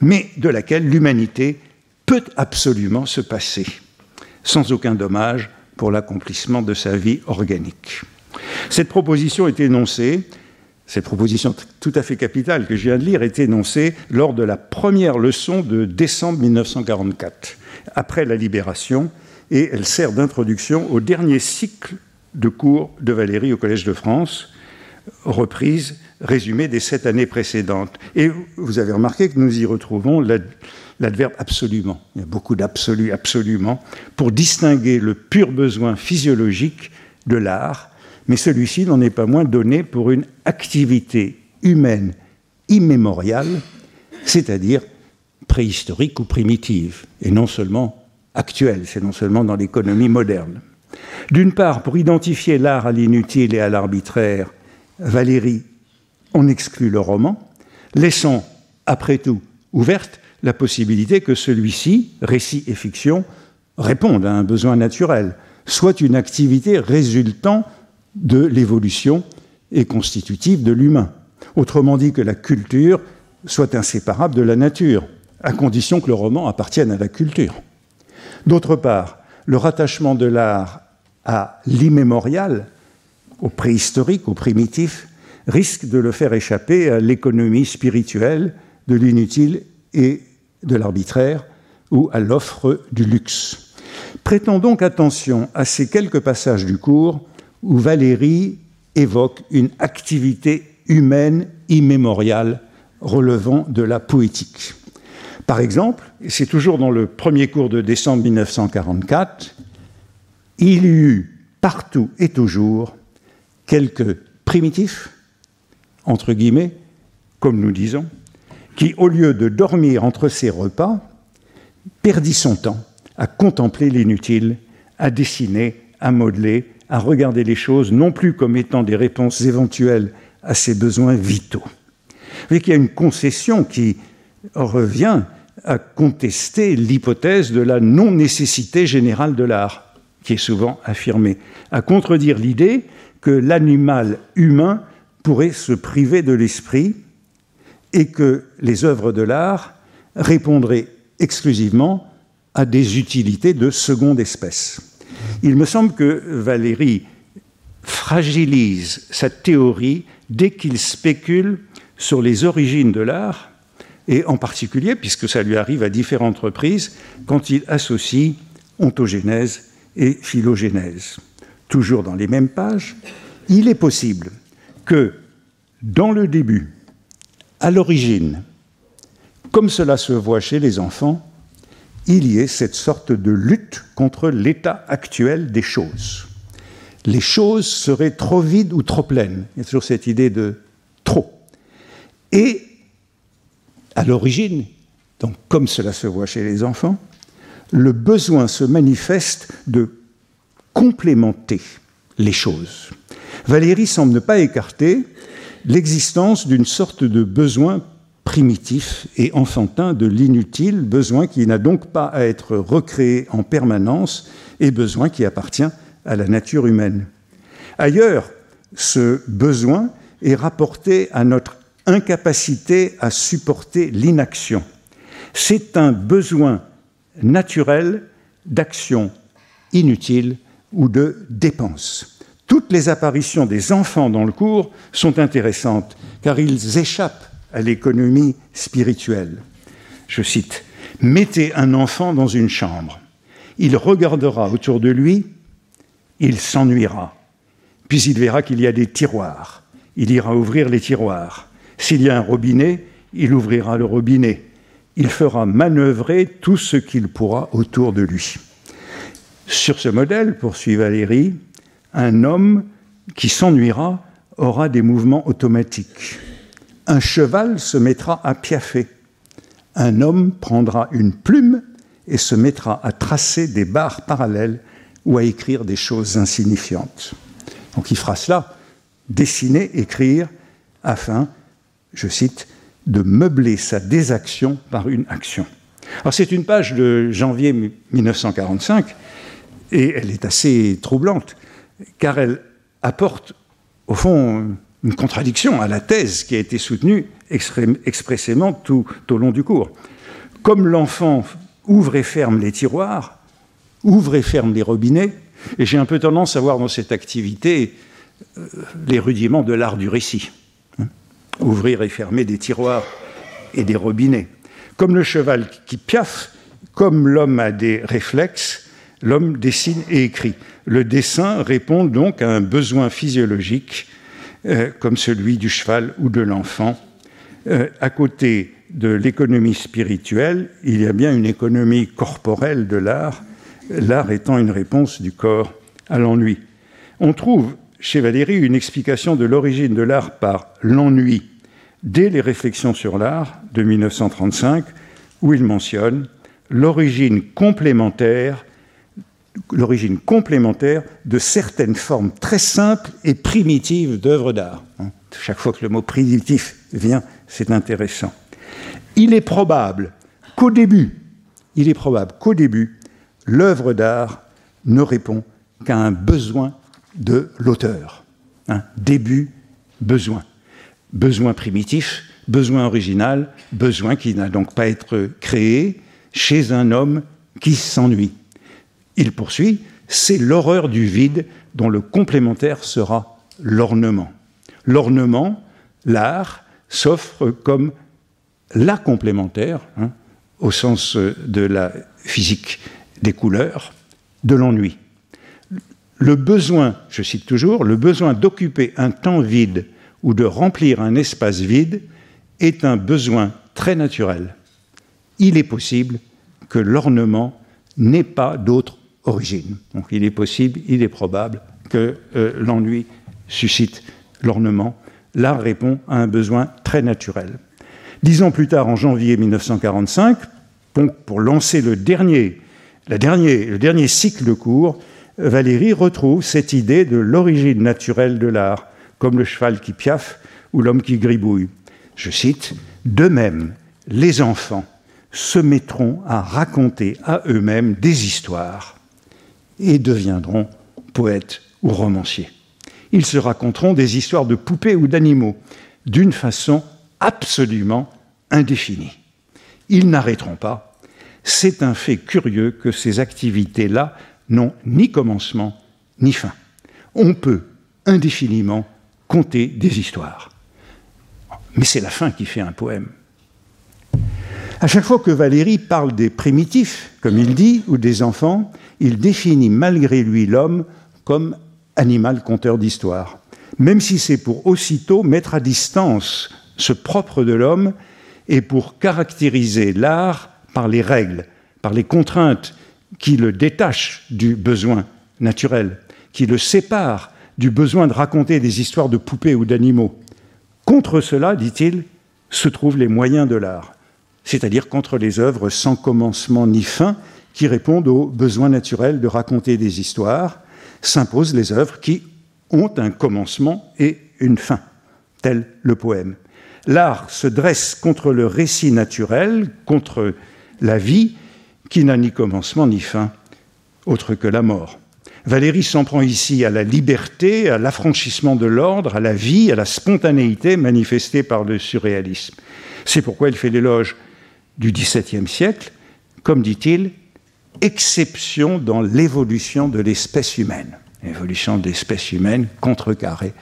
[0.01, 1.57] mais de laquelle l'humanité
[2.05, 3.65] peut absolument se passer,
[4.43, 8.01] sans aucun dommage pour l'accomplissement de sa vie organique.
[8.69, 10.27] Cette proposition est énoncée
[10.89, 14.43] cette proposition tout à fait capitale que je viens de lire est énoncée lors de
[14.43, 17.57] la première leçon de décembre 1944,
[17.95, 19.09] après la libération,
[19.51, 21.95] et elle sert d'introduction au dernier cycle
[22.35, 24.49] de cours de Valérie au Collège de France,
[25.23, 27.97] reprise, résumée des sept années précédentes.
[28.15, 32.01] Et vous avez remarqué que nous y retrouvons l'adverbe absolument.
[32.15, 33.81] Il y a beaucoup d'absolu, absolument,
[34.15, 36.91] pour distinguer le pur besoin physiologique
[37.25, 37.89] de l'art
[38.29, 42.13] mais celui-ci n'en est pas moins donné pour une activité humaine
[42.67, 43.61] immémoriale,
[44.25, 44.81] c'est-à-dire
[45.47, 48.03] préhistorique ou primitive, et non seulement
[48.35, 50.61] actuelle, c'est non seulement dans l'économie moderne.
[51.31, 54.51] D'une part, pour identifier l'art à l'inutile et à l'arbitraire,
[54.99, 55.63] Valérie
[56.33, 57.39] en exclut le roman,
[57.95, 58.45] laissant,
[58.85, 59.41] après tout,
[59.73, 63.25] ouverte la possibilité que celui-ci, récit et fiction,
[63.77, 67.65] réponde à un besoin naturel, soit une activité résultant
[68.15, 69.23] de l'évolution
[69.71, 71.11] est constitutive de l'humain.
[71.55, 72.99] Autrement dit, que la culture
[73.45, 75.07] soit inséparable de la nature,
[75.41, 77.61] à condition que le roman appartienne à la culture.
[78.45, 80.81] D'autre part, le rattachement de l'art
[81.25, 82.67] à l'immémorial,
[83.41, 85.07] au préhistorique, au primitif,
[85.47, 88.53] risque de le faire échapper à l'économie spirituelle
[88.87, 90.23] de l'inutile et
[90.63, 91.45] de l'arbitraire
[91.91, 93.73] ou à l'offre du luxe.
[94.23, 97.25] Prêtons donc attention à ces quelques passages du cours
[97.63, 98.59] où Valérie
[98.95, 102.61] évoque une activité humaine immémoriale
[102.99, 104.73] relevant de la poétique.
[105.47, 109.55] Par exemple, c'est toujours dans le premier cours de décembre 1944,
[110.57, 112.95] il y eut partout et toujours
[113.65, 115.09] quelques primitifs,
[116.05, 116.75] entre guillemets,
[117.39, 118.05] comme nous disons,
[118.75, 120.99] qui, au lieu de dormir entre ses repas,
[122.01, 122.83] perdit son temps
[123.17, 124.57] à contempler l'inutile,
[124.97, 130.13] à dessiner, à modeler, à regarder les choses non plus comme étant des réponses éventuelles
[130.43, 131.63] à ses besoins vitaux.
[131.63, 133.97] Vous voyez qu'il y a une concession qui
[134.55, 135.23] revient
[135.63, 141.37] à contester l'hypothèse de la non-nécessité générale de l'art, qui est souvent affirmée,
[141.71, 142.85] à contredire l'idée
[143.21, 144.83] que l'animal humain
[145.23, 146.95] pourrait se priver de l'esprit
[147.91, 149.73] et que les œuvres de l'art
[150.15, 150.87] répondraient
[151.19, 152.07] exclusivement
[152.53, 154.81] à des utilités de seconde espèce.
[155.43, 157.05] Il me semble que Valéry
[157.81, 161.59] fragilise sa théorie dès qu'il spécule
[161.97, 163.51] sur les origines de l'art,
[164.07, 166.93] et en particulier, puisque ça lui arrive à différentes reprises,
[167.27, 168.33] quand il associe
[168.79, 169.65] ontogénèse
[169.95, 171.17] et phylogénèse.
[171.67, 172.95] Toujours dans les mêmes pages,
[173.49, 174.31] il est possible
[174.85, 175.13] que
[175.81, 176.73] dans le début,
[177.59, 178.41] à l'origine,
[179.51, 181.25] comme cela se voit chez les enfants,
[182.07, 186.28] il y ait cette sorte de lutte contre l'état actuel des choses.
[187.05, 189.45] Les choses seraient trop vides ou trop pleines.
[189.55, 190.61] Il y a toujours cette idée de
[191.03, 191.31] trop.
[192.31, 192.61] Et
[193.95, 194.65] à l'origine,
[195.47, 196.97] comme cela se voit chez les enfants,
[197.71, 199.91] le besoin se manifeste de
[200.73, 201.61] complémenter
[202.17, 202.89] les choses.
[203.47, 205.05] Valérie semble ne pas écarter
[205.65, 207.83] l'existence d'une sorte de besoin
[208.23, 214.29] primitif et enfantin de l'inutile, besoin qui n'a donc pas à être recréé en permanence
[214.59, 215.71] et besoin qui appartient à
[216.05, 217.05] la nature humaine.
[217.77, 218.29] Ailleurs,
[218.75, 219.91] ce besoin
[220.21, 224.63] est rapporté à notre incapacité à supporter l'inaction.
[225.33, 226.63] C'est un besoin
[227.21, 228.03] naturel
[228.45, 229.11] d'action
[229.73, 230.37] inutile
[230.73, 232.19] ou de dépense.
[232.47, 238.35] Toutes les apparitions des enfants dans le cours sont intéressantes car ils échappent à l'économie
[238.53, 239.41] spirituelle.
[240.07, 240.63] Je cite,
[241.01, 242.99] Mettez un enfant dans une chambre,
[243.57, 245.27] il regardera autour de lui,
[246.19, 247.15] il s'ennuiera,
[247.87, 249.63] puis il verra qu'il y a des tiroirs,
[249.95, 251.47] il ira ouvrir les tiroirs.
[251.77, 254.43] S'il y a un robinet, il ouvrira le robinet.
[254.95, 258.35] Il fera manœuvrer tout ce qu'il pourra autour de lui.
[259.47, 261.35] Sur ce modèle, poursuit Valérie,
[261.93, 262.65] un homme
[263.15, 264.03] qui s'ennuiera
[264.37, 266.19] aura des mouvements automatiques.
[266.85, 268.87] Un cheval se mettra à piaffer
[269.79, 271.61] un homme prendra une plume
[272.07, 274.59] et se mettra à tracer des barres parallèles
[275.05, 277.13] ou à écrire des choses insignifiantes.
[277.75, 278.55] Donc il fera cela,
[279.09, 280.27] dessiner, écrire,
[280.83, 281.27] afin,
[281.93, 282.47] je cite,
[282.87, 285.45] de meubler sa désaction par une action.
[286.01, 287.53] Alors c'est une page de janvier
[287.91, 288.95] 1945
[289.71, 291.35] et elle est assez troublante
[291.97, 292.41] car elle
[292.81, 293.33] apporte
[293.87, 299.31] au fond une contradiction à la thèse qui a été soutenue expressément tout au long
[299.31, 299.71] du cours.
[300.41, 301.23] Comme l'enfant
[301.67, 303.18] ouvre et ferme les tiroirs,
[303.83, 305.13] ouvre et ferme les robinets,
[305.57, 307.73] et j'ai un peu tendance à voir dans cette activité
[308.37, 308.47] euh,
[308.87, 310.31] les rudiments de l'art du récit.
[310.79, 310.87] Hein.
[311.39, 312.83] Ouvrir et fermer des tiroirs
[313.53, 314.27] et des robinets.
[314.77, 316.31] Comme le cheval qui piaffe,
[316.73, 318.69] comme l'homme a des réflexes,
[319.01, 320.35] l'homme dessine et écrit.
[320.65, 323.87] Le dessin répond donc à un besoin physiologique
[324.45, 326.79] euh, comme celui du cheval ou de l'enfant.
[327.47, 333.23] Euh, à côté de l'économie spirituelle, il y a bien une économie corporelle de l'art,
[333.69, 335.53] l'art étant une réponse du corps
[335.89, 336.39] à l'ennui.
[336.99, 341.23] On trouve chez Valéry une explication de l'origine de l'art par l'ennui
[341.83, 344.65] dès les réflexions sur l'art de 1935,
[345.21, 346.07] où il mentionne
[346.49, 348.45] l'origine complémentaire
[349.51, 354.63] l'origine complémentaire de certaines formes très simples et primitives d'œuvres d'art.
[355.21, 358.13] Chaque fois que le mot primitif vient, c'est intéressant.
[358.95, 359.93] Il est probable
[360.35, 360.97] qu'au début,
[361.55, 362.78] il est probable qu'au début,
[363.29, 364.23] l'œuvre d'art
[364.65, 365.23] ne répond
[365.65, 366.53] qu'à un besoin
[366.95, 368.03] de l'auteur.
[368.47, 369.31] Un début,
[369.81, 370.23] besoin.
[370.93, 377.03] Besoin primitif, besoin original, besoin qui n'a donc pas été créé chez un homme
[377.39, 378.13] qui s'ennuie.
[378.97, 384.11] Il poursuit, c'est l'horreur du vide dont le complémentaire sera l'ornement.
[384.65, 385.43] L'ornement,
[385.85, 387.71] l'art, s'offre comme
[388.55, 389.91] la complémentaire, hein,
[390.39, 392.59] au sens de la physique
[393.01, 393.73] des couleurs,
[394.23, 394.77] de l'ennui.
[395.97, 399.65] Le besoin, je cite toujours, le besoin d'occuper un temps vide
[400.03, 401.81] ou de remplir un espace vide
[402.39, 404.35] est un besoin très naturel.
[405.19, 405.99] Il est possible
[406.47, 407.39] que l'ornement
[407.77, 409.57] n'ait pas d'autre origine.
[409.73, 412.85] Donc il est possible, il est probable que euh, l'ennui
[413.27, 413.83] suscite
[414.21, 414.77] l'ornement.
[415.15, 417.39] L'art répond à un besoin très naturel.
[418.03, 420.17] Dix ans plus tard, en janvier 1945,
[421.05, 422.39] pour lancer le dernier,
[422.89, 424.79] le dernier cycle de cours,
[425.17, 428.67] Valérie retrouve cette idée de l'origine naturelle de l'art,
[428.97, 430.19] comme le cheval qui piaffe
[430.53, 431.49] ou l'homme qui gribouille.
[431.95, 432.53] Je cite,
[432.85, 433.53] De même,
[433.87, 434.65] les enfants
[435.11, 438.77] se mettront à raconter à eux-mêmes des histoires
[439.59, 440.47] et deviendront
[440.93, 442.29] poètes ou romanciers.
[442.91, 445.35] Ils se raconteront des histoires de poupées ou d'animaux
[445.85, 446.63] d'une façon
[446.99, 447.89] absolument
[448.31, 448.97] indéfinie.
[449.69, 450.68] Ils n'arrêteront pas.
[451.31, 453.95] C'est un fait curieux que ces activités-là
[454.29, 455.55] n'ont ni commencement
[456.01, 456.33] ni fin.
[456.95, 457.43] On peut
[457.85, 458.67] indéfiniment
[459.07, 460.31] conter des histoires.
[461.55, 462.87] Mais c'est la fin qui fait un poème.
[464.59, 468.97] À chaque fois que Valérie parle des primitifs, comme il dit, ou des enfants, il
[468.97, 470.65] définit malgré lui l'homme
[471.03, 471.37] comme
[471.75, 473.19] animal conteur d'histoire,
[473.59, 477.73] même si c'est pour aussitôt mettre à distance ce propre de l'homme
[478.27, 481.25] et pour caractériser l'art par les règles,
[481.61, 482.55] par les contraintes
[482.97, 484.85] qui le détachent du besoin
[485.19, 485.77] naturel,
[486.11, 489.97] qui le séparent du besoin de raconter des histoires de poupées ou d'animaux.
[490.65, 491.83] Contre cela, dit-il,
[492.29, 493.73] se trouvent les moyens de l'art,
[494.23, 496.97] c'est-à-dire contre les œuvres sans commencement ni fin,
[497.33, 500.41] qui répondent aux besoins naturels de raconter des histoires,
[500.81, 502.03] s'imposent les œuvres qui
[502.51, 504.59] ont un commencement et une fin,
[505.21, 506.15] tel le poème.
[506.67, 510.13] L'art se dresse contre le récit naturel, contre
[510.61, 511.15] la vie
[511.69, 513.11] qui n'a ni commencement ni fin,
[513.85, 514.79] autre que la mort.
[515.25, 519.55] Valérie s'en prend ici à la liberté, à l'affranchissement de l'ordre, à la vie, à
[519.55, 522.35] la spontanéité manifestée par le surréalisme.
[522.85, 523.95] C'est pourquoi il fait l'éloge
[524.57, 525.71] du XVIIe siècle,
[526.23, 526.91] comme dit-il,
[527.61, 530.77] exception dans l'évolution de l'espèce humaine.
[531.03, 533.33] L'évolution de l'espèce humaine contrecarrée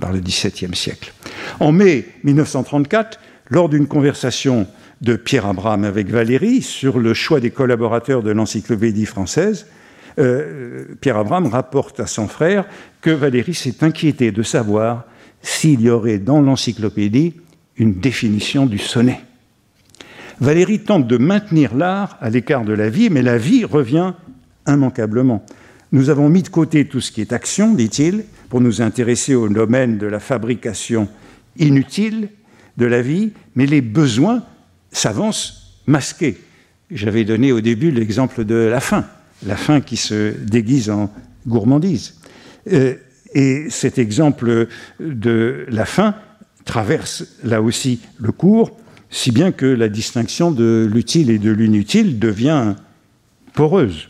[0.00, 1.12] par le XVIIe siècle.
[1.60, 3.18] En mai 1934,
[3.50, 4.66] lors d'une conversation
[5.00, 9.66] de Pierre Abraham avec Valérie sur le choix des collaborateurs de l'encyclopédie française,
[10.18, 12.64] euh, Pierre Abraham rapporte à son frère
[13.02, 15.04] que Valérie s'est inquiétée de savoir
[15.42, 17.34] s'il y aurait dans l'encyclopédie
[17.76, 19.20] une définition du sonnet.
[20.40, 24.14] Valérie tente de maintenir l'art à l'écart de la vie, mais la vie revient
[24.66, 25.44] immanquablement.
[25.92, 29.48] Nous avons mis de côté tout ce qui est action, dit-il, pour nous intéresser au
[29.48, 31.08] domaine de la fabrication
[31.58, 32.28] inutile
[32.76, 34.42] de la vie, mais les besoins
[34.96, 36.38] s'avancent masqués.
[36.90, 39.04] J'avais donné au début l'exemple de la faim,
[39.44, 41.12] la faim qui se déguise en
[41.46, 42.14] gourmandise.
[42.72, 42.94] Euh,
[43.34, 44.68] et cet exemple
[44.98, 46.14] de la faim
[46.64, 48.76] traverse là aussi le cours,
[49.10, 52.74] si bien que la distinction de l'utile et de l'inutile devient
[53.52, 54.08] poreuse.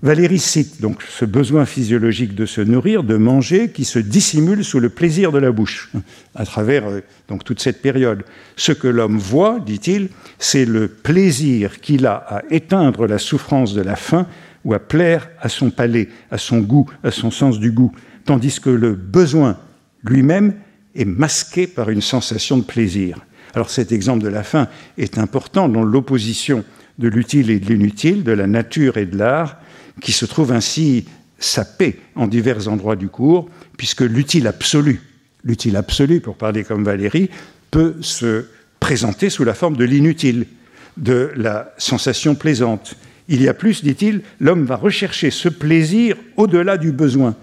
[0.00, 4.78] Valérie cite donc ce besoin physiologique de se nourrir, de manger, qui se dissimule sous
[4.78, 5.90] le plaisir de la bouche,
[6.36, 8.22] à travers euh, donc toute cette période.
[8.54, 13.82] Ce que l'homme voit, dit-il, c'est le plaisir qu'il a à éteindre la souffrance de
[13.82, 14.28] la faim
[14.64, 17.92] ou à plaire à son palais, à son goût, à son sens du goût,
[18.24, 19.58] tandis que le besoin
[20.04, 20.54] lui-même
[20.94, 23.18] est masqué par une sensation de plaisir.
[23.54, 26.64] Alors cet exemple de la faim est important dans l'opposition
[26.98, 29.56] de l'utile et de l'inutile, de la nature et de l'art,
[30.00, 31.06] qui se trouve ainsi
[31.38, 35.00] sapé en divers endroits du cours, puisque l'utile absolu,
[35.44, 37.30] l'utile absolu, pour parler comme Valérie,
[37.70, 38.46] peut se
[38.80, 40.46] présenter sous la forme de l'inutile,
[40.96, 42.96] de la sensation plaisante.
[43.28, 47.36] Il y a plus, dit-il, l'homme va rechercher ce plaisir au-delà du besoin.